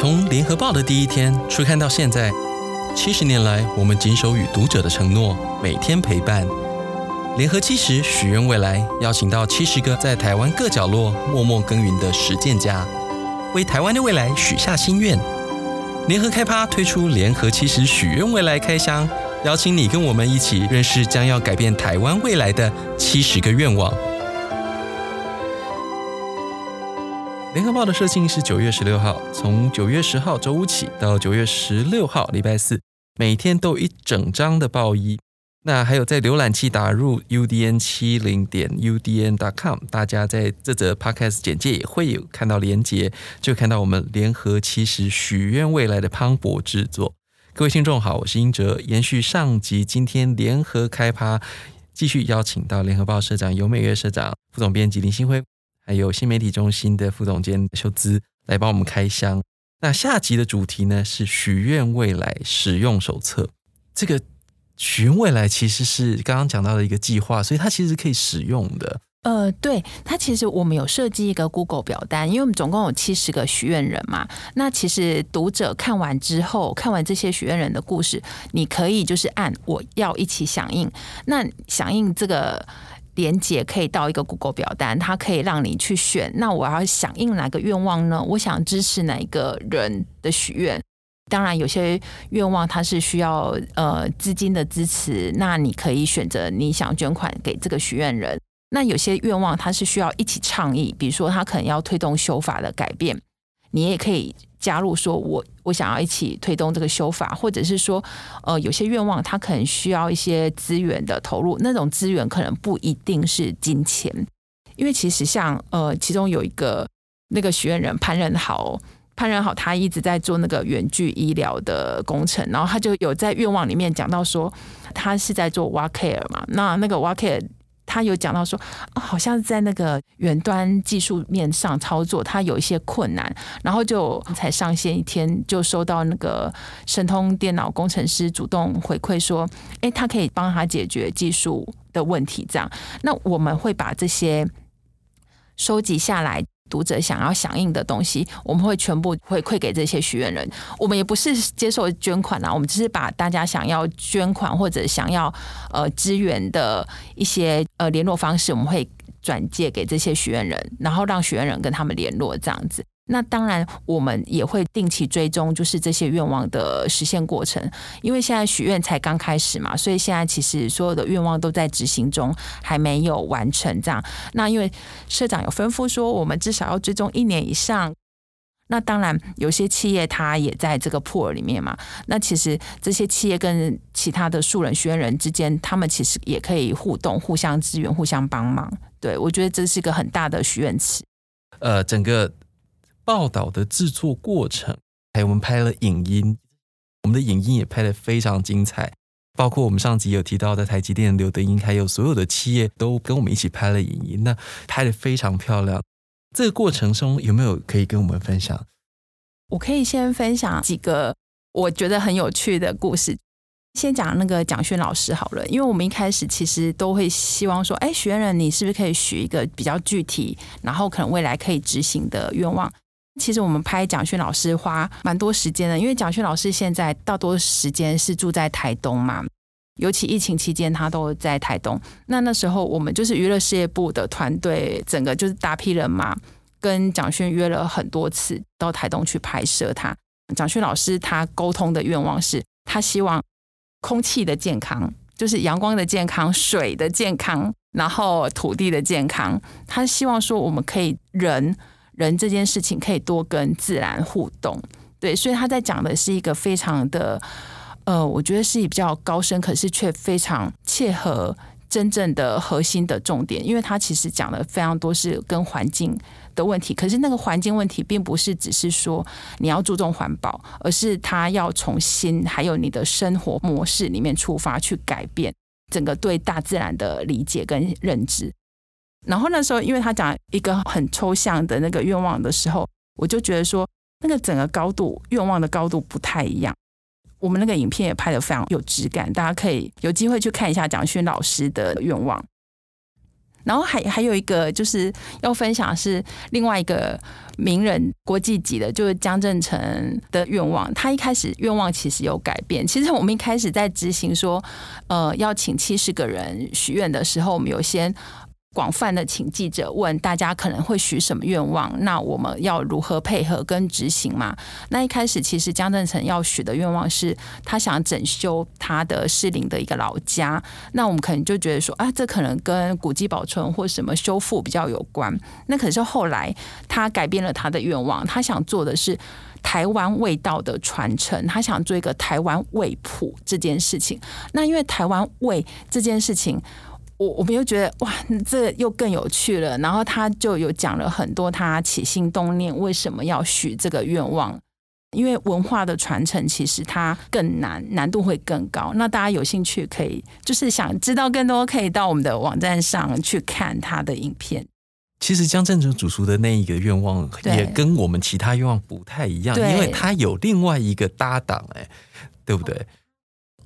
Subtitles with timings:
[0.00, 2.32] 从联合报的第一天出刊到现在，
[2.96, 6.48] 七十年来，我们谨守与读者的承诺，每天陪伴。
[7.36, 12.82] 联合七十许愿未来，邀请到七十个在台湾各角落默默耕耘的实践家，
[13.54, 15.18] 为台湾的未来许下心愿。
[16.08, 19.06] 联合开趴推出联合七十许愿未来开箱，
[19.44, 23.92] 邀请你跟我们一起认识将要改变台湾未来的七十个愿望。
[27.52, 32.80] 联合报的社庆是九月十六号，从九月十号周五起到九月十六号礼拜四，
[33.18, 35.18] 每天都有一整张的报衣。
[35.64, 47.14] 那还有在浏览器打入 udn 七零点 udn.com，大家在这则 podcast 简介也会有看到连结，就看到我们联合七十许愿未来的磅礴制作。
[47.52, 51.40] 各位听众好，我是英哲，延续上集，今天联合开趴，
[51.92, 55.42] 继续邀请到联合报社长游美月社长、副总编辑林信辉，
[55.90, 59.42] 还有新媒体中心的副总监修姿来帮我们开箱。
[59.80, 63.48] 那下集的主题呢是许愿未来使用手册，
[63.92, 64.20] 这个。
[64.76, 69.00] 许愿未来其实是刚刚讲到的一个计划，所以它其实可以使用的。
[69.24, 74.26] 呃，对，它其实我们有设计一个 Google 表单，因为我们总共有七十个许愿人嘛。
[74.54, 80.90] 那其实读者看完之后，看完这些许愿人的故事，你可以就是按我要一起响应。
[81.26, 82.66] 那响应这个
[83.20, 86.32] 连接可以到一个 Google 表单，它可以让你去选。
[86.36, 88.22] 那我要响应哪个愿望呢？
[88.22, 90.80] 我想支持哪一个人的许愿？
[91.30, 98.40] 当然，有些愿望它是需要呃资金的支持，那你可以选择你想捐款给这个许愿人。
[98.70, 103.20] 那有些愿望它是需要一起倡议，比如说他可能要推动修法的改变，
[103.72, 108.02] 你也可以加入说我我想要一起推动这个修法，或者是说
[108.44, 114.14] 呃有些愿望他可能需要一些资源的投入，那种资源可能不一定是金钱，
[114.76, 116.86] 因为其实像呃其中有一个
[117.30, 118.78] 那个许愿人潘仁豪。
[119.16, 124.50] 潘仁豪他一直在做那个远距医疗的工程，然后他就有在愿望里面讲到说，
[124.94, 127.46] 他是在做 WaCare 嘛，那那个 WaCare
[127.90, 128.56] 他有讲到说，
[128.94, 133.34] 好像在那个远端技术面上操作，他有一些困难，
[133.64, 136.54] 然后就才上线一天就收到那个
[136.86, 139.44] 神通电脑工程师主动回馈说，
[139.80, 142.70] 诶，他可以帮他解决技术的问题，这样，
[143.02, 144.46] 那我们会把这些
[145.56, 146.44] 收集下来。
[146.70, 150.48] 读者想要响应的东西，我们会全部回馈给这些许愿人。
[150.78, 155.30] 我们也不是接受捐款啊，我们只是把大家想要捐款或者想要
[155.70, 158.88] 呃支援的一些呃联络方式，我们会
[159.20, 162.82] 转借给这些许愿人，然后让许愿人跟他们联络这样子。
[163.10, 167.60] 那当然，我们也会定期追踪，就是这些愿望的实现过程。
[168.02, 172.32] 因为现在许愿才刚开始嘛，所以现在其实所有的愿望都在执行中，
[172.62, 173.82] 还没有完成。
[173.82, 174.00] 这样，
[174.34, 174.70] 那因为
[175.08, 177.92] 社长有吩咐说，我们至少要追踪一年以上。
[178.68, 181.76] 那当然，有些企业它也在这个 pool 里面嘛。
[182.06, 188.72] 那其实这些企业跟其他的素人许愿人之间，他们其实也可以互动、互相支援、互相帮忙。
[189.00, 191.02] 对，我觉得这是一个很大的许愿池。
[191.58, 192.32] 呃，整个。
[193.10, 194.78] 报道的制作过程，
[195.12, 196.38] 还有我们拍了影音，
[197.02, 198.92] 我们的影音也拍得非常精彩。
[199.36, 204.36] 包括我们上集有提到的台积电刘德英，还有所有的企业都跟我们一起拍了影音，那
[204.68, 205.82] 拍得非常漂亮。
[206.36, 208.64] 这个过程中有没有可以跟我们分享？
[209.48, 211.16] 我可以先分享几个
[211.50, 213.18] 我觉得很有趣的故事。
[213.74, 222.72] 先讲那个蒋勋老师好了，因为我们一开始其实都会希望说，哎，许愿人你是不是可以许一个比较具体，然后可能未来可以执行的愿望？
[223.18, 229.24] 其实我们拍蒋勋老师花蛮多时间的，因为蒋勋老师现在大多时间是住在台东嘛，
[229.76, 231.78] 尤其疫情期间他都在台东。
[232.06, 236.16] 那那时候我们就是娱乐事业部的团队，整个就是大批人马，
[236.60, 239.94] 跟蒋勋约了很多次到台东去拍摄他。
[240.36, 243.20] 蒋勋老师他沟通的愿望是，他希望
[243.80, 249.38] 空气的健康，就是阳光的健康、水的健康，然后土地的健康。
[249.66, 251.56] 他希望说我们可以人。
[252.00, 254.60] 人这件事情可以多跟自然互动，
[254.98, 257.20] 对，所以他在讲的是一个非常的，
[257.84, 261.36] 呃，我觉得是比较高深，可是却非常切合
[261.68, 265.96] 真正的核心的重点，因为他其实讲的非常多是跟环境
[266.34, 269.06] 的问题，可是那个环境问题并不是只是说
[269.38, 275.32] 你要注重环保，而是他要从心还有你的生活模式里面出发去改变
[275.70, 278.32] 整个对大自然的理解跟认知。
[279.06, 283.68] 然后那时候，因为他讲一个很抽象的那个愿望的时候，我就觉得说，
[284.00, 286.54] 那个整个高度愿望的高度不太一样。
[287.18, 292.22] 我们那个影片也拍得非常有质感，大家可以有机会去看一下蒋勋老师的愿望。
[293.42, 294.92] 然后还还有一个就是
[295.22, 297.00] 要分享是另外一个
[297.38, 300.72] 名人国际级的，就是江振成的愿望。
[300.74, 302.66] 他一开始愿望其实有改变。
[302.66, 304.42] 其实我们一开始在执行说，
[304.88, 307.94] 呃，要请七十个人许愿的时候，我们有先。
[308.52, 314.36] 广泛的请记者问大家可能会许什么愿望，那我们要如何配合跟执行嘛？
[314.70, 320.42] 那一开始其实江振成要许的愿望是他想整修他的士林的一个老家，
[320.72, 325.16] 那我们可能就觉得说啊，这可能跟古迹保存或什么修复比较有关。
[325.46, 326.34] 那可是后来
[326.66, 328.98] 他改变了他的愿望，他想做的是
[329.44, 334.00] 台湾味道的传承，他想做一个台湾味谱这件事情。
[334.32, 336.42] 那因为台湾味这件事情。
[337.00, 337.90] 我我们又觉得哇，
[338.26, 339.56] 这又更有趣了。
[339.56, 344.38] 然后他就有讲了很多他起心动念，为什么要许这个愿望？
[344.94, 348.72] 因为文化的传承其实它更难，难度会更高。
[348.74, 354.46] 那大家有兴趣可以，就是想知道更多，可以到我们的网站上去看他的影片。
[354.98, 361.66] 其实江正成主厨的那一个愿望也跟我们其他愿望不太一样，因为他有另外一个搭档，哎，
[362.26, 362.66] 对不对？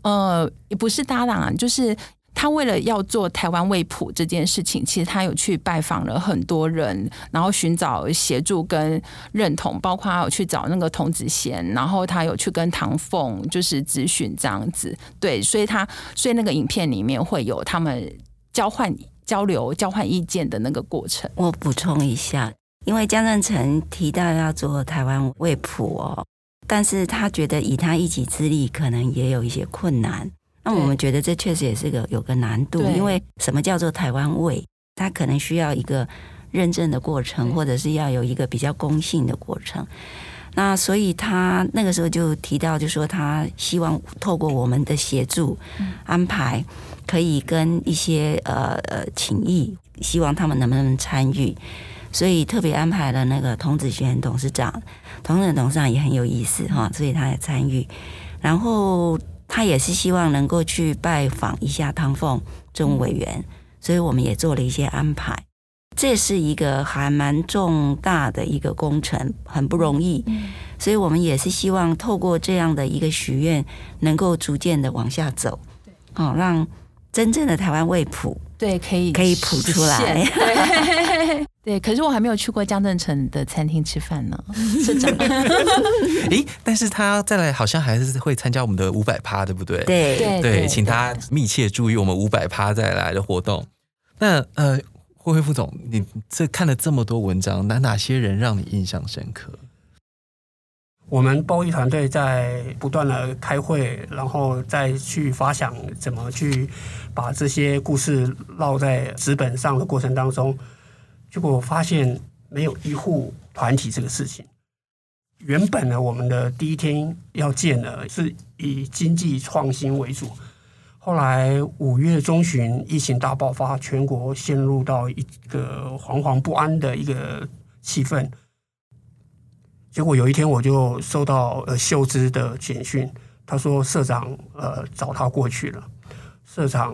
[0.02, 1.96] 呃，也不是搭档，就是。
[2.34, 9.00] 他为了要做台湾味普这件事情，其实他有去拜访了很多人，然后寻找协助跟
[9.32, 14.94] 认同，包括他有去找那个童子贤，然后他有去跟唐凤就是咨询这样子。
[15.20, 18.12] 对，所以他所以那个影片里面会有他们
[18.52, 18.94] 交换
[19.24, 21.30] 交流、交换意见的那个过程。
[21.36, 22.52] 我补充一下，
[22.84, 26.26] 因为江振成提到要做台湾味普哦，
[26.66, 30.30] 但是他觉得以他一己之力，可能也有一些困难。
[30.64, 34.64] 那我们觉得这确实也是个有个难度，因为什么叫做台湾味？
[34.96, 36.08] 它可能需要一个
[36.50, 39.86] 认证的过程，或者是要有一个比较公信的过程。
[40.54, 45.58] 那所以他那个时候就提到，就说他希望透过我们的协助
[46.04, 46.64] 安排，
[47.06, 51.54] 可以跟一些呃呃情谊，希望他们能不能参与。
[52.12, 54.82] 所以特别安排了那个童子轩董事长，
[55.22, 57.86] 童子贤董事长也很有意思哈，所以他也参与，
[58.40, 59.18] 然后。
[59.48, 62.40] 他也是希望能够去拜访一下汤凤
[62.72, 63.44] 政务委员，
[63.80, 65.44] 所以我们也做了一些安排。
[65.96, 70.24] 这是一个还蛮重大的一个工程，很不容易，
[70.76, 73.64] 所以我们也是希望透过这样的一个许愿，
[74.00, 75.60] 能够逐渐的往下走，
[76.12, 76.66] 好让
[77.12, 78.40] 真正的台湾味谱。
[78.56, 79.98] 对，可以可以谱出来。
[79.98, 84.44] 对， 对，可是我还没有去过江振成的餐厅吃饭呢，
[84.84, 85.18] 是这样。
[86.30, 89.82] 诶，但是他再来好像还是会参加我们的五百趴，对不对？
[89.84, 93.66] 对对对，请他密切注意我们五百趴再来的活动。
[94.18, 94.78] 那呃，
[95.16, 99.52] 慧慧副总，你这看了这么多文章，哪哪些人让你印象深刻？
[101.08, 106.68] 我们包衣团队在不断的开会，然后再去发想怎么去
[107.12, 108.26] 把这些故事
[108.58, 110.56] 烙在纸本上的过程当中，
[111.30, 112.18] 结果发现
[112.48, 114.44] 没有医护团体这个事情。
[115.38, 120.30] 原本呢，我们的第一天要建的是以经济创新为主，
[120.98, 127.46] 后来五月中旬疫情大爆发，全国陷入到一个惶惶不安的一个
[127.82, 128.26] 气氛。
[129.94, 133.08] 结果有一天，我就收到呃秀芝的简讯，
[133.46, 135.88] 他说社长呃找他过去了。
[136.44, 136.92] 社长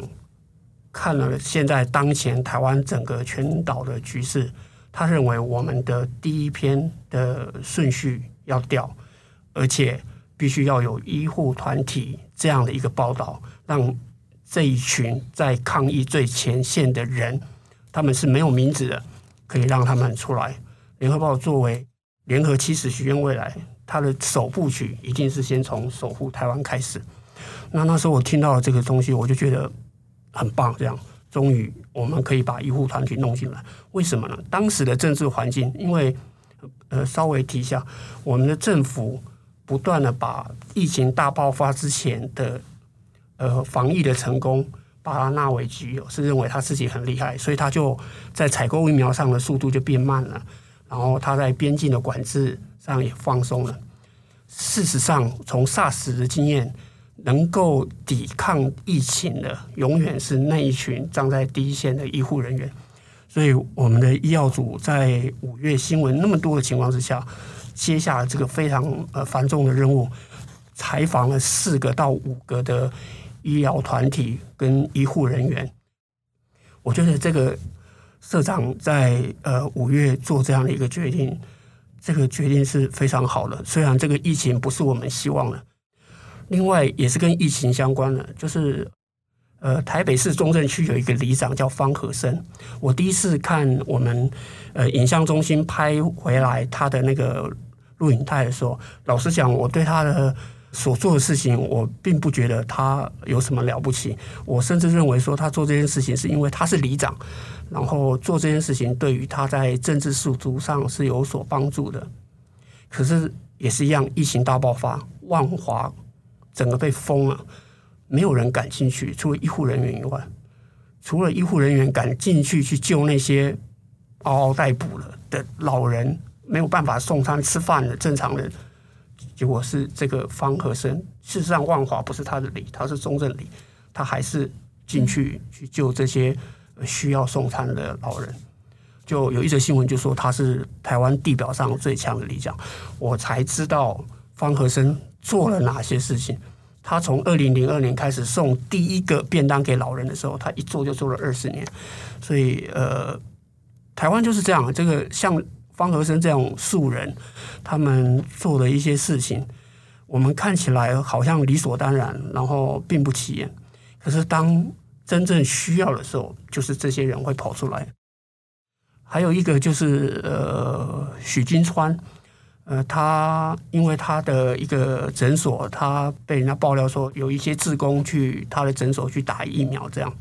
[0.93, 4.52] 看了现在当前台湾整个全岛的局势，
[4.93, 8.95] 他认为我们的第一篇的顺序要调，
[9.54, 9.99] 而且
[10.37, 13.97] 必须要有医护团体这样的一个报道，让
[14.45, 17.40] 这一群在抗疫最前线的人，
[17.90, 19.02] 他们是没有名字的，
[19.47, 20.54] 可以让他们出来。
[20.99, 21.87] 联合报作为
[22.30, 23.52] 联合七十许愿未来，
[23.84, 27.02] 它的首部曲一定是先从守护台湾开始。
[27.72, 29.68] 那那时候我听到了这个东西，我就觉得
[30.32, 30.72] 很棒。
[30.78, 30.96] 这样，
[31.28, 33.60] 终于我们可以把医护团体弄进来。
[33.90, 34.38] 为什么呢？
[34.49, 36.16] 当时的政治环境，因为
[36.90, 37.84] 呃，稍微提一下，
[38.22, 39.20] 我们的政府
[39.66, 42.60] 不断的把疫情大爆发之前的
[43.38, 44.64] 呃防疫的成功，
[45.02, 47.99] 把它纳为己有，是认为他自己很厉害，所以他就
[48.32, 50.40] 在采购疫苗上的速度就变慢了。
[50.90, 53.78] 然后他在边境的管制上也放松了。
[54.49, 56.75] 事实上，从 SARS 的经验，
[57.18, 62.68] 能够抵抗疫情的，永远是那一群站在第一线的医护人员。
[63.28, 67.25] 所以，我们的医药组在五月新闻那么多的情况之下，
[67.73, 70.09] 接下了这个非常呃繁重的任务，
[70.75, 72.92] 采访了四个到五个的
[73.42, 75.73] 医疗团体跟医护人员。
[76.82, 77.56] 我觉得这个。
[78.30, 81.37] 社长在呃五月做这样的一个决定，
[82.00, 83.60] 这个决定是非常好的。
[83.64, 85.60] 虽然这个疫情不是我们希望的，
[86.46, 88.88] 另外也是跟疫情相关的，就是
[89.58, 92.40] 呃，台北市中正区有一个里长叫方和生。
[92.78, 94.30] 我第一次看我们
[94.75, 97.52] 呃影像中心拍回来他的那个
[97.99, 100.32] 录影带的时候，老实讲，我对他的
[100.70, 104.16] 所做的事情，我并不觉得他有什么了不起。
[104.46, 107.12] 我甚至认为说，他做这件事情是因为他是里长，
[107.70, 112.06] 然后做这件事情对于他在政治仕途上是有所帮助的。
[112.88, 115.92] 可是也是一样，疫情大爆发，万华
[116.52, 117.46] 整个被封了。
[118.08, 120.20] 没有人敢进去，除了医护人员以外，
[121.00, 123.56] 除了医护人员敢进去去救那些
[124.24, 128.50] 嗷嗷待哺了的老人，没有办法送餐吃饭的正常人，
[129.36, 131.00] 结果是这个方和生。
[131.22, 133.46] 事实上，万华不是他的里，他是中正里，
[133.92, 134.50] 他还是
[134.88, 136.36] 进去去救这些
[136.84, 138.34] 需要送餐的老人。
[139.06, 142.56] 就有一则新闻就说他是台湾地表上最强的里长，
[142.99, 146.38] 我才知道方和生做了哪些事情。
[146.82, 151.66] 他从二零零二年开始送第一个便当给老人的时候，他一做就做了二十年，
[152.20, 153.18] 所以呃，
[153.94, 154.72] 台湾就是这样。
[154.72, 155.42] 这个像
[155.75, 157.14] 方和生这样素人，
[157.62, 159.46] 他们做的一些事情，
[160.06, 163.52] 我们看起来好像理所当然，然后并不起眼。
[163.99, 164.64] 可是当
[165.11, 167.85] 真正需要的时候，就是这些人会跑出来。
[169.02, 171.99] 还有一个就是呃，许金川。
[172.62, 180.14] 呃，他因为他的一个诊所，他被人家爆料说有一些志工去他的诊所去打疫苗，这样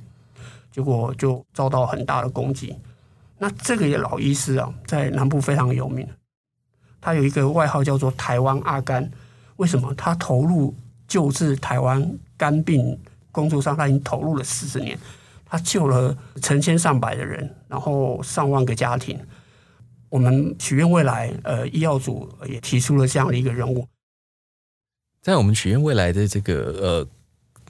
[0.72, 2.75] 结果就遭到很大的攻击。
[3.38, 6.08] 那这个老医师啊，在南部非常有名，
[7.00, 9.08] 他有一个外号叫做“台湾阿甘”。
[9.58, 9.93] 为什么？
[9.93, 10.74] 他投入
[11.08, 13.00] 救治台湾肝病
[13.31, 14.98] 工作上，他已经投入了四十年，
[15.45, 19.19] 他救了成千上百的人，然后上万个家庭。
[20.09, 23.88] 我们许愿未来，呃，医药组也提出了这样的一个任务。
[25.21, 27.07] 在我们许愿未来的这个呃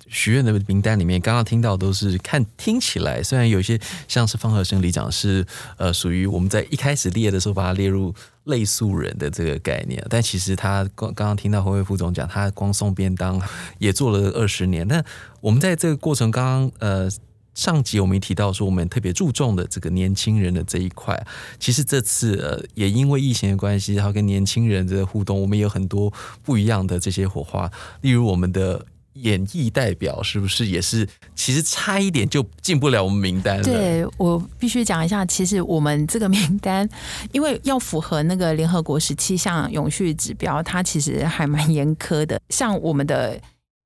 [0.09, 5.45] 许愿的名单里面，刚刚听到都是看听起来，虽然有些像是方和生里长是
[5.77, 8.13] 呃属于我们在一开始列的时候把它列入
[8.45, 13.41] 类素人的这个概念，但其实他刚刚刚听到侯伟副总讲，他光送便当
[13.77, 14.87] 也做了二十年。
[14.87, 15.03] 那
[15.39, 17.09] 我们在这个过程刚刚呃。
[17.55, 21.21] 上集我们也提到说，我们特别注重的这个年轻人的这一块，
[21.59, 27.69] 其实这次呃也因为疫情的关系，然后跟年轻人的互动，我们有很多不一样的这些火花。
[27.99, 33.61] 例如我们的演艺代表，是不是也是其实差一点就进不了我们名单？
[33.61, 36.87] 对，我必须讲一下，其实我们这个名单，
[37.31, 42.39] 因为要符合那个联合国十七项永续指标，它其实还蛮严苛的。
[42.49, 43.39] 像我们的。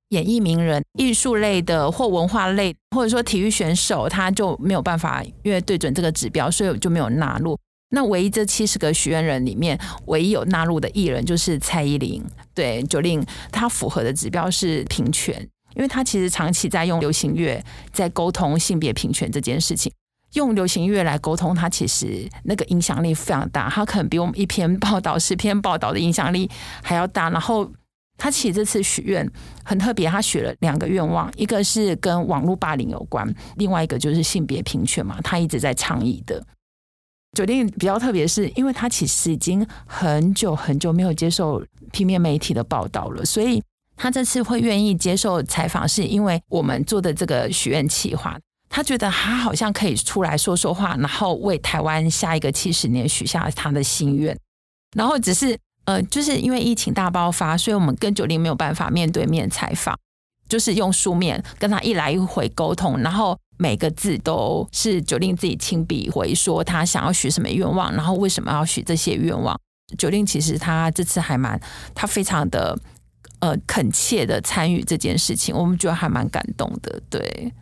[0.10, 7.58] 演艺名人、艺术类的或文化类，或者说体育选手，他就没有办法，因为对准这个指标，所以就没有纳入。
[7.94, 12.22] 那唯一这七十个许愿人里面，唯一有纳入的艺人就是蔡依林。
[12.54, 19.92] 对，Jolin，他符合的指标是平权，因为他其实长期在用流行乐在沟通性别平权这件事情。
[20.34, 26.50] 用流行乐来沟通，他其实那个影响力非常大，他可能比我们一篇报道、十篇报道的影响力
[26.82, 27.30] 还要大。
[27.30, 27.72] 然后。
[28.16, 29.28] 他其实这次许愿
[29.66, 36.42] 很特别，他许了两个愿望，一个是跟网络霸凌有关，另外一个就是性别平权嘛，他一直在倡议的。
[37.34, 43.62] 决定比较特别是，因为他其实已经很久很久没有接受平面媒体的报道了，所以
[43.96, 54.38] 他这次会愿意接受采访，是因为我们做的这个许愿企划，他觉得他好像可以出来说说话，然后为台湾下一个七十年许下他的心愿，
[54.96, 55.58] 然后只是。
[55.86, 59.94] 呃，就是因为疫情大爆发，所以我们跟九零没有办法面对面采访，
[60.48, 69.60] 就是用书面跟他一来一回沟通，然后每个字都是 Jolin 自己亲笔回说他想要许什么愿望，然后为什么要许这些愿望。
[69.98, 71.60] Jolin 其实他这次还蛮，
[71.94, 72.78] 他非常的
[73.40, 77.02] 呃恳切的参与这件事情，我们觉得还蛮感动的。
[77.10, 77.54] 对，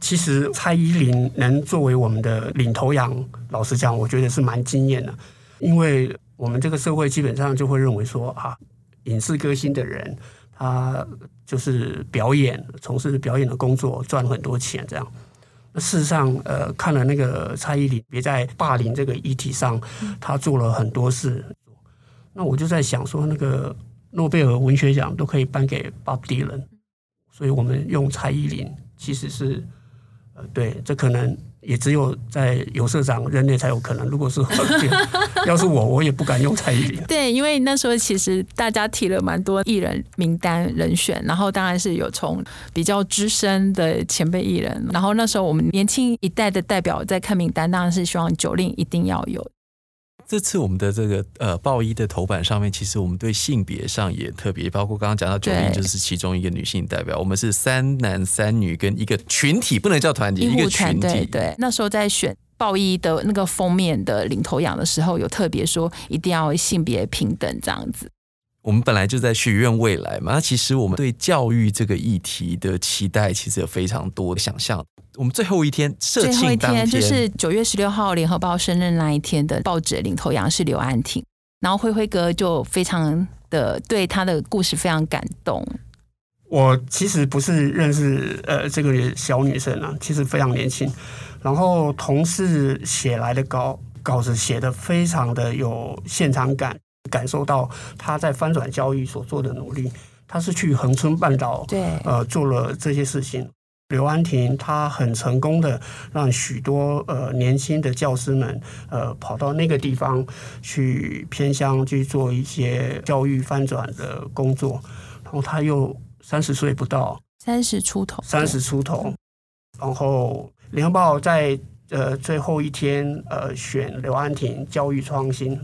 [0.00, 5.14] 其实蔡依林能作为我们的领头羊，老实讲，我觉得是蛮惊艳的，
[5.58, 6.14] 因为。
[6.40, 8.56] 我们这个社会基本上就会认为说啊，
[9.04, 10.16] 影视歌星的人，
[10.56, 11.06] 他
[11.50, 15.04] 就是表演，从事表演的工作，赚很多钱这样。
[15.72, 19.80] 那事实上，呃，看了那个蔡依林，别在霸凌这个议题上，
[20.20, 21.44] 他做了很多事。
[22.32, 23.74] 那我就在想说，那个
[24.12, 26.62] 诺贝尔文学奖都可以颁给 Bob Dylan，
[27.32, 29.66] 所以我们用蔡依林，其实是，
[30.34, 31.36] 呃，对，这可能。
[31.62, 34.06] 也只有在有社长任内才有可能。
[34.08, 34.40] 如果是
[35.46, 37.02] 要是我，我也不敢用蔡依林。
[37.04, 49.46] 对，因为那时候其实大家提了蛮多艺人名单人选，然后当然是有从比较资深的前辈艺人，然后那时候我们年轻一代的代表在看名单，当然是希望 Jolin 一定要有。
[50.30, 61.26] 这次我们的这个呃报一的头版上面，其实我们对性别上也特别，包括刚刚讲到九零就是其中一个女性代表，我们是三男三女跟一个群体，不能叫团体，一个群体。
[61.26, 68.08] 对，那时候在选报一的那个封面的领头羊的时候，有特别说一定要性别平等这样子。
[68.62, 74.84] 我们本来就在许愿未来嘛，那其实我们对教育这个议题的期待，其实有非常多的想象。
[75.16, 81.24] 我们最后一天，社庆当天，最后一天就是九月十六号，联合报生日那一天的报纸领头羊是刘安婷，
[81.60, 85.66] 然后辉辉哥就非常的对他的故事非常感动。
[86.48, 90.90] 我其实不是认识呃这个小女生啊，其实非常年轻，
[91.40, 96.76] 然后同事写来的稿稿子写的非常的有现场感，
[97.10, 99.90] 感受到他在翻转教育所做的努力，
[100.26, 101.80] 他是去恒春半岛对。
[102.04, 103.48] 呃做了这些事情。
[103.88, 105.80] 刘安婷，他很成功的
[106.12, 110.24] 让许多呃年轻的教师们呃跑到那个地方
[110.62, 114.80] 去偏乡去做一些教育翻转的工作，
[115.24, 119.12] 然后他又三十岁不到，三十出头，三十出头，
[119.80, 125.60] 然后联合报在呃最后一天呃选刘安婷教育创新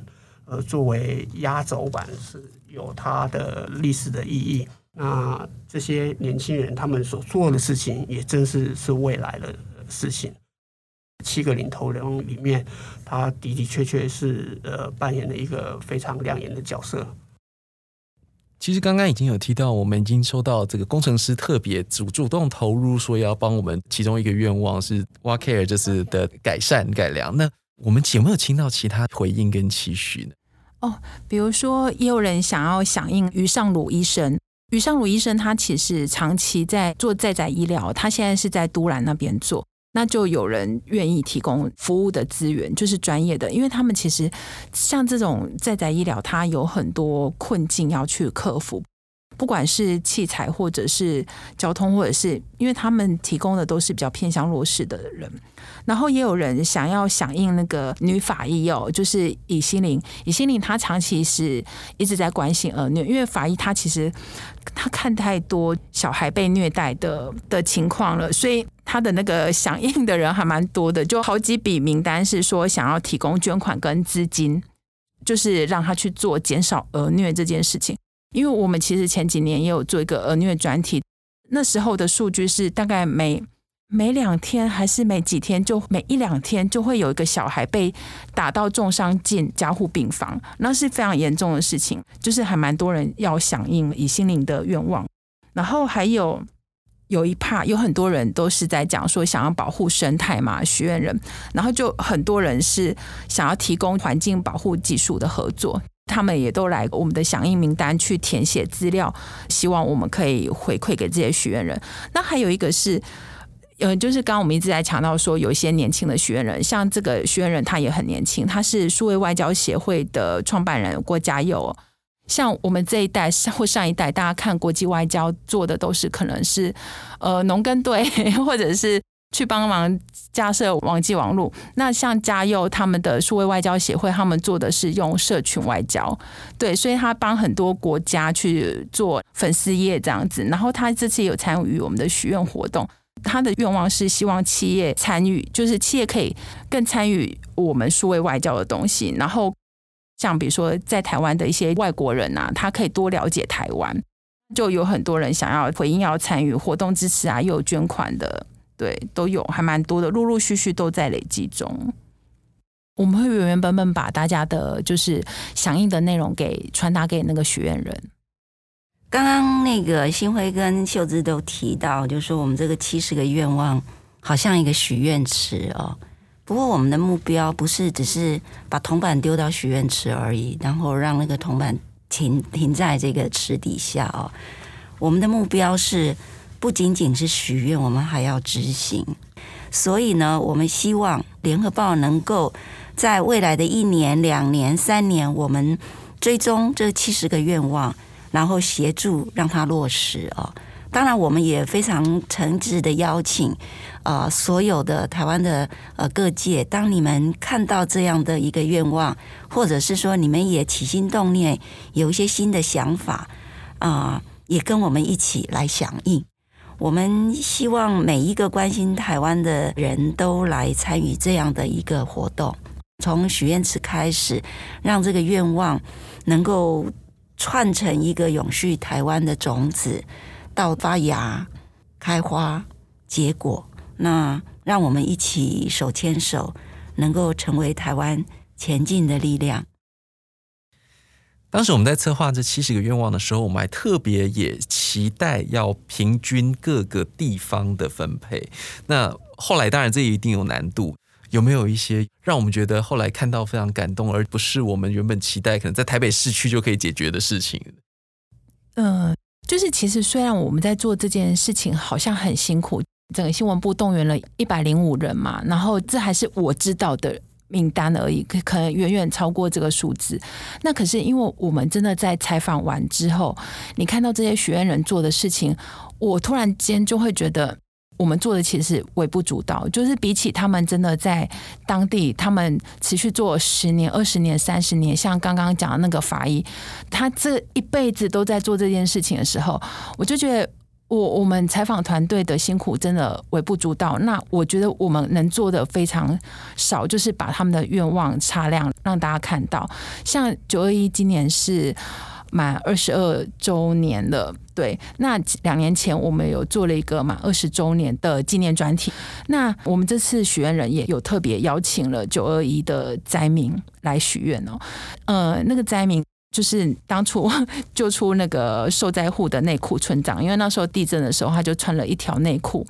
[0.46, 4.66] 呃作为压轴版是有它的历史的意义。
[4.92, 9.54] 那这些年轻人他们所做的事情，也正是是未来的
[9.88, 10.32] 事情。
[11.24, 12.64] 七个领头人里面，
[13.04, 17.06] 他的的确确是呃扮演了一个非常亮眼的角色。
[18.58, 27.36] 其实刚刚已经有提到，我们已经收到这个工程师特别主主动投入，说要帮我们其中一个愿望是 What Care 就是的改善改良。
[27.36, 27.50] 那
[27.84, 30.32] 我们有没有听到其他回应跟期许呢？
[30.80, 30.94] 哦，
[31.28, 34.38] 比如说也有人想要响应于尚鲁医生。
[34.70, 44.30] 于尚鲁医生，他其实长期在做在宅医疗，他现在是在都兰那边做，那就有人愿意提供服务的资源，就是专业的，因为他们其实
[44.72, 48.82] 像这种在宅医疗，他有很多困境要去克服。
[49.36, 51.24] 不管是器材，或者是
[51.56, 55.30] 交通，或者是因为他们提供的都是比较偏向弱势的人，
[55.84, 61.62] 然后也有人想要响应那个女法医哦，就是以心灵，以心灵她长期是
[61.96, 64.10] 一直在关心儿虐，因为法医她其实
[64.74, 74.62] 她看太多小孩被虐待的的情况了，所以她的那个响应的人还蛮多的，就好几笔名单是说想要提供捐款跟资金，
[75.24, 77.96] 就是让他去做减少儿虐这件事情。
[78.36, 81.02] 因为我们其实前几年也有做一个儿虐专题，
[81.48, 83.42] 那时候的数据是大概每
[83.88, 87.94] 每两天还是每几天，就每一两天就会有一个小孩被
[88.34, 95.06] 打到重伤进加护病房，那是非常严重的事情，就是还蛮多人要响应以心灵的愿望，
[95.54, 96.42] 然后还有
[97.08, 101.18] 有一 part 有很多人都是在讲说想要保护生态嘛，许愿人，
[101.54, 102.94] 然后就很多人是
[103.28, 105.80] 想要提供环境保护技术的合作。
[106.06, 109.12] 他们也都来我们的响应名单去填写资料，
[109.48, 111.78] 希望我们可以回馈给这些许愿人。
[112.14, 113.00] 那还有一个是，
[113.80, 121.76] 呃，就是刚刚我们一直在强调说，有一些年轻的许愿人，像这个许愿人他也很年轻，他是数位外交协会的创办人郭家佑。
[122.28, 126.74] 像我们这一代或上一代，大家看国际外交做的都是可能是
[127.18, 128.04] 呃农耕队
[128.46, 129.02] 或者是。
[129.32, 129.98] 去帮忙
[130.32, 131.52] 架设网际网路。
[131.74, 136.16] 那像嘉佑他们的数位外交协会，他们做的是用社群外交，
[136.58, 140.44] 对，所以他帮很多国家去做粉丝页这样子。
[140.44, 142.88] 然后他这次也有参与我们的许愿活动，
[143.24, 146.34] 他的愿望是希望企业参与，就是企业可以
[146.70, 149.14] 更参与我们数位外交的东西。
[149.18, 149.52] 然后
[150.18, 153.94] 像比如说在台湾的一些外国人啊，他可以多了解台湾，
[154.54, 158.46] 就有很多人想要回应要参与活动支持啊，又有捐款的。
[158.76, 161.94] 对，都有，还蛮多的，陆陆续续都在累积中。
[162.96, 165.22] 我们会原原本本把大家的，就是
[165.54, 168.02] 响应的内容给传达给那个许愿人。
[169.08, 173.82] 刚刚那个新辉跟秀芝都提到，就是说我们这个七十个愿望
[174.20, 175.96] 好像一个许愿池哦。
[176.44, 184.30] 不过我们的目标不是只是把铜板丢到许愿池而已，然后让那个铜板停停在这个池底下哦。
[184.98, 186.14] 我们的目标是。
[186.58, 189.04] 不仅仅是许愿，我们还要执行。
[189.70, 192.52] 所以呢，我们希望联合报能够
[192.94, 195.78] 在未来的一年、两年、三年，我们
[196.20, 197.94] 追踪这七十个愿望，
[198.30, 200.54] 然后协助让它落实啊。
[200.90, 203.54] 当然，我们也非常诚挚的邀请
[204.02, 209.14] 啊，所有的台湾的呃各界，当你们看到这样的一个愿望，
[209.50, 211.58] 或者是说你们也起心动念，
[211.92, 213.28] 有一些新的想法
[213.80, 216.24] 啊，也跟我们一起来响应。
[216.78, 222.54] 我们希望每一个关心台湾的人都来参与这样的一个活动。
[223.02, 224.42] 从许愿池开始，
[224.82, 225.80] 让这个愿望
[226.26, 226.86] 能够
[227.36, 230.04] 串成一个永续台湾的种子，
[230.54, 231.46] 到发芽、
[231.98, 232.64] 开花、
[233.06, 233.66] 结果。
[233.96, 236.54] 那让我们一起手牵手，
[236.96, 238.22] 能够成为台湾
[238.56, 239.64] 前进的力量。
[241.56, 248.46] 当时我们在策划这七十个愿望的时候，我们还特别也期待要平均各个地方的分配。
[248.88, 250.94] 那后来当然这一定有难度，
[251.30, 257.58] 有没有一些让我们觉得后来看到非常感动，而不是我们原本期待可能在台北市区就可以解决的事情？
[258.74, 259.14] 嗯、呃，
[259.48, 262.82] 就是其实虽然我们在做这件事情好像很辛苦，
[263.14, 267.18] 整个新闻部动员了一百零五人嘛，然后这还是我知道的。
[267.48, 270.20] 名单而已，可可能远远超过这个数字。
[270.62, 273.36] 那可是因为我们真的在采访完之后，
[273.76, 275.56] 你看到这些许愿人做的事情，
[275.98, 277.56] 我突然间就会觉得，
[277.96, 279.68] 我们做的其实微不足道。
[279.68, 281.28] 就是比起他们真的在
[281.66, 286.44] 当地，他们持续做十年、二十年、三十年，像刚刚讲的那个法医，
[286.90, 289.60] 他这一辈子都在做这件事情的时候，
[289.96, 290.50] 我就觉得。
[290.88, 293.98] 我我们采访团队的辛苦真的微不足道。
[294.00, 296.16] 那我觉得我们能做的非常
[296.56, 299.68] 少，就是把他们的愿望擦亮，让大家看到。
[300.04, 301.74] 像九二一今年是
[302.30, 304.78] 满二十二周年了，对。
[304.98, 308.92] 那两年前我们有做了一个满二十周年的纪念专题。
[309.26, 314.58] 那我们这次许愿人也有特别邀请了九二一的灾民来许愿哦。
[315.06, 316.04] 呃，那个灾民。
[316.30, 317.30] 就是当初
[317.74, 322.66] 救出那个受灾户的内裤村长，因为那时候地震的时候，他就穿了一条内裤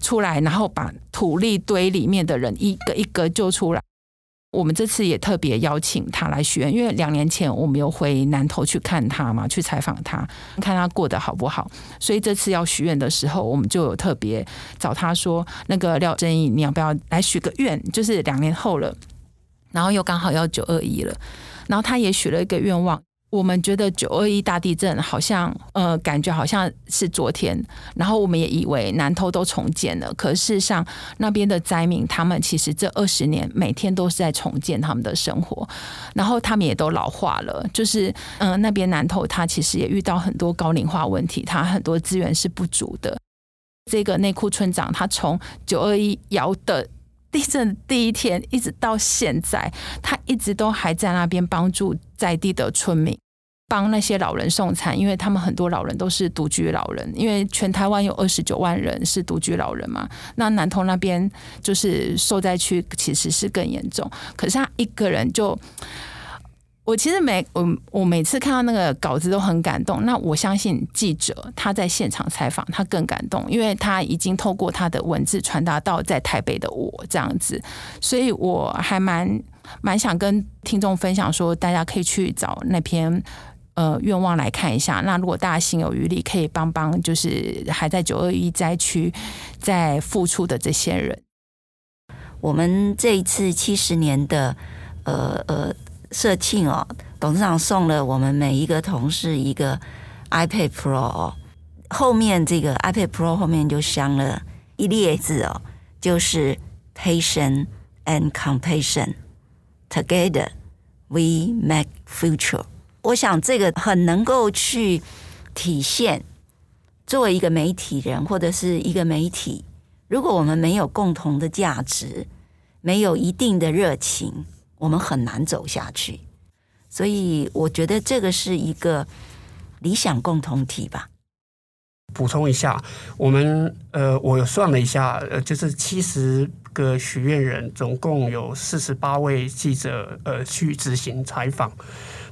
[0.00, 3.82] 出来，然后把土力堆里面的人一个一个救出来。
[4.50, 10.26] 我们这次也特别邀请他来许愿，因为两年前我们有回南投去看他嘛，去采访他，
[10.58, 11.70] 看他过得好不好。
[12.00, 14.42] 所以这次要许愿的时候，我们就有特别
[14.78, 17.78] 找他说：“那个廖正义，你要不要来许个愿？
[17.92, 18.96] 就是两年后了，
[19.70, 21.14] 然后又刚好要九二一了，
[21.68, 23.00] 然后他也许了一个愿望。”
[23.30, 27.62] 我们觉得九二一大地震好像，呃，感觉好像是昨天，
[27.94, 30.82] 然后我们也以为南投都重建了，可事实上
[31.18, 35.68] 那边的灾民，他们其实这二十年每天都是在重建他们的生活，
[36.14, 43.14] 然后他们也都老化了，就是，嗯、那边南投他其实也遇到很多高龄化问题，他很多资源是不足的。
[43.90, 46.88] 这个内库村长，他从九二一摇的
[47.38, 49.72] 地震第一天一直到现在，
[50.02, 53.16] 他一直都还在那边帮助在地的村民，
[53.68, 60.08] 帮那些老人送餐，因为他们很多老人都是独居老人，因为全台湾有二十九万人是独居老人嘛。
[60.34, 61.30] 那南通那边
[61.62, 65.56] 就是受灾区，其实是更严重，可是他一个人就。
[66.88, 70.06] 我其实每我我每次看到那个稿子都很感动。
[70.06, 77.62] 那我相信记者他在现场采访他更感动，因为他已经透过他的文字传达到在台北的我这样子，
[78.00, 79.28] 所以我还蛮
[79.82, 83.22] 蛮想跟听众分享说，大家可以去找那篇
[83.74, 85.02] 呃愿望来看一下。
[85.04, 89.12] 那如果大家心有余力，可以帮帮就是还在九二一灾区
[89.58, 91.20] 在付出的这些人。
[92.40, 94.56] 我们这一次七十年的
[95.04, 95.74] 呃呃。
[96.10, 96.86] 社庆哦，
[97.20, 99.78] 董事长送了我们每一个同事一个
[100.30, 101.34] iPad Pro，哦
[101.90, 104.42] 后面这个 iPad Pro 后面就镶了
[104.76, 105.62] 一列字哦，
[106.00, 106.58] 就是
[106.94, 107.66] Patience
[108.04, 109.14] and Compassion
[109.90, 110.48] Together
[111.08, 112.64] We Make Future。
[113.02, 115.02] 我想这个很能够去
[115.54, 116.24] 体现，
[117.06, 119.64] 作为一个媒体人或者是一个媒体，
[120.08, 122.26] 如果我们没有共同的价值，
[122.80, 124.44] 没有一定的热情。
[124.78, 126.20] 我们很难走下去，
[126.88, 129.06] 所以我觉得这个是一个
[129.80, 131.10] 理想共同体吧。
[132.14, 132.82] 补充一下，
[133.18, 141.70] 我们呃，我算了一下，呃，就是七十个许愿人，总共有四十八位记者呃去执行采访。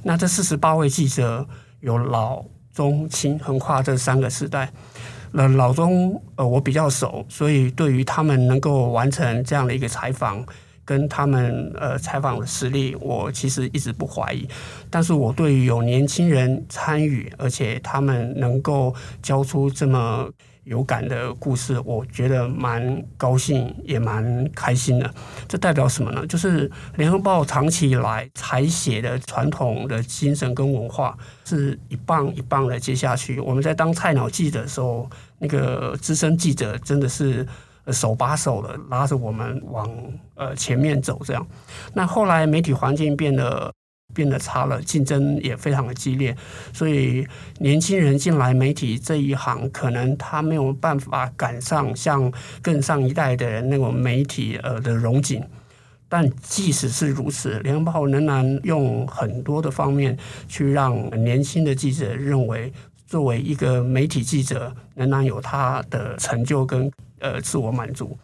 [0.01, 1.47] 那这四十八位记者
[1.81, 4.71] 有老中青，横跨这三个时代。
[5.31, 10.43] 那老中呃，我比较熟，所以对于他们能够完成这样的一个采访。
[10.87, 14.47] 跟他们呃采访的实力，我其实一直不怀疑。
[14.89, 20.29] 但是我对于有年轻人参与，而且他们能够交出这么
[20.63, 25.13] 有感的故事，我觉得蛮高兴，也蛮开心的。
[25.45, 26.25] 这代表什么呢？
[26.25, 33.41] 就是联合报长期以来采写的传统的精神跟文化，是一棒一棒的接下去。
[33.41, 37.45] 我们在当菜鸟记者的时候，那个资深记者真的是。
[37.91, 39.89] 手把手的拉着我们往
[40.35, 41.45] 呃前面走，这样。
[41.93, 43.73] 那后来媒体环境变得
[44.13, 46.35] 变得差了，竞争也非常的激烈，
[46.73, 47.27] 所以
[47.59, 55.43] 年轻人进来媒体这一行，可能他没有办法赶上像更上一代的那种媒体呃的融景。
[56.09, 62.71] 但即使是如此，联合报仍然用很多的方面去让年轻的记者认为，
[63.05, 68.17] 作为一个媒体记者，仍然有他的成就跟呃自我满足。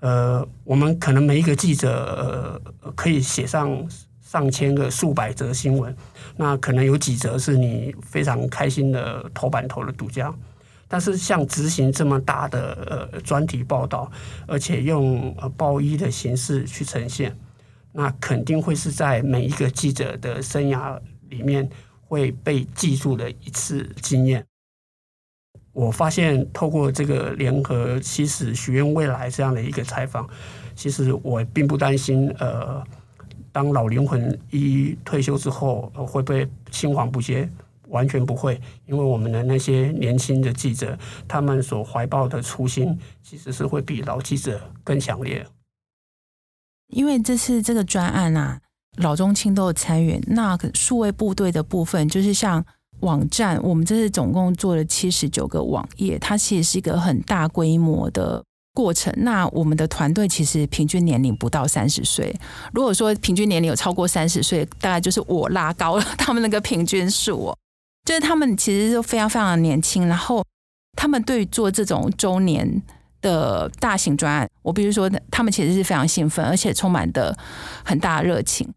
[0.00, 3.88] 呃，我们可能每一个记者呃可以写上
[4.20, 5.96] 上千个、数百则新闻，
[6.36, 10.32] 那可能有几则是你非常开心的头版头的独家。
[10.88, 14.10] 但是像执行这么大的呃专题报道，
[14.46, 17.36] 而且用呃报一的形式去呈现，
[17.92, 21.68] 那肯定会是在每一个记者的生涯里面
[22.02, 24.46] 会被记住的一次经验。
[25.76, 30.26] 我发现透过这个联合其实许愿未来这样的一个采访，
[30.74, 32.82] 其实我并不担心呃，
[33.52, 37.46] 当老灵魂一退休之后，会不会青黄不接。
[37.88, 45.46] 完全不会，因为我们的那些年轻的记者，他们所怀抱的初心，其实是会比老记者更强烈。
[46.88, 48.60] 因为这次这个专案啊，
[48.96, 50.20] 老中青都有参与。
[50.26, 52.66] 那数位部队的部分，就是像
[53.00, 58.42] 网站，我们这次总共做了七十九个网页，它其实是一个很大规模的
[58.74, 59.12] 过程。
[59.18, 62.34] 那我们的团队其实平均年龄不到三十岁。
[62.72, 67.58] 如果说平均年龄有超过三十岁，大概就是我拉高了他们那个平均数哦。
[68.04, 70.44] 就是他们其实都非常非常年轻，然后
[70.96, 72.82] 他们对于做这种周年
[73.20, 77.36] 的大型专案，我比如说，他们其实是非常兴奋，而且充满的
[77.84, 78.72] 很大热情。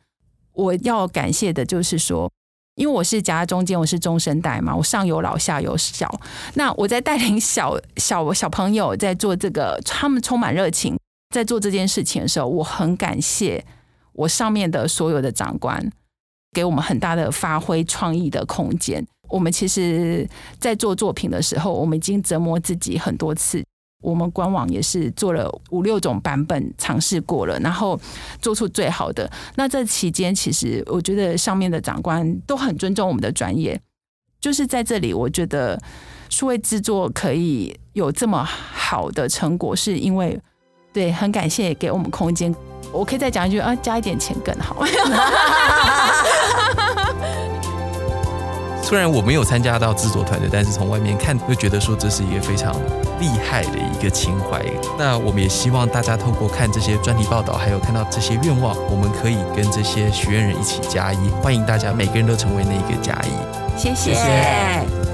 [0.53, 2.31] 我要感谢的就是说，
[2.79, 6.09] 因为我是夹在中间，我是中生代嘛，我上有老下有小。
[6.53, 10.97] 那我在带领小小小朋友在做这个，他们充满热情
[11.35, 13.65] 在做这件事情的时候，我很感谢
[14.13, 15.91] 我上面的所有的长官，
[16.53, 19.05] 给我们很大的发挥创意的空间。
[19.27, 20.25] 我们其实，
[20.57, 23.61] 在做作品的时候，我们已经折磨自己很多次。
[24.01, 27.99] 我们官网也是做了五六种版本，尝试过了，然后
[28.41, 29.29] 做出最好的。
[29.55, 33.79] 那这期间，其实我觉得上面的长官都很尊重我们的专业。
[34.39, 35.77] 就是在这里，我觉得
[36.29, 40.39] 数位制作可以有这么好的成果，是因为
[40.93, 42.55] 对，很感谢给我们空间。
[42.93, 44.81] 我可以再讲一句啊，加一点钱更好。
[48.89, 52.73] 虽然我没有参加到制作团队，但是从外面看，就觉得说这是一个非常
[53.19, 54.65] 厉害的一个情怀。
[54.97, 61.29] 那我们也希望大家透过看这些专题报道，还有看到这些愿望，我们可以跟这些许愿人一起加一。
[61.39, 63.79] 欢迎大家每个人都成为那一个加一。
[63.79, 64.11] 谢谢。
[64.11, 65.08] 谢谢。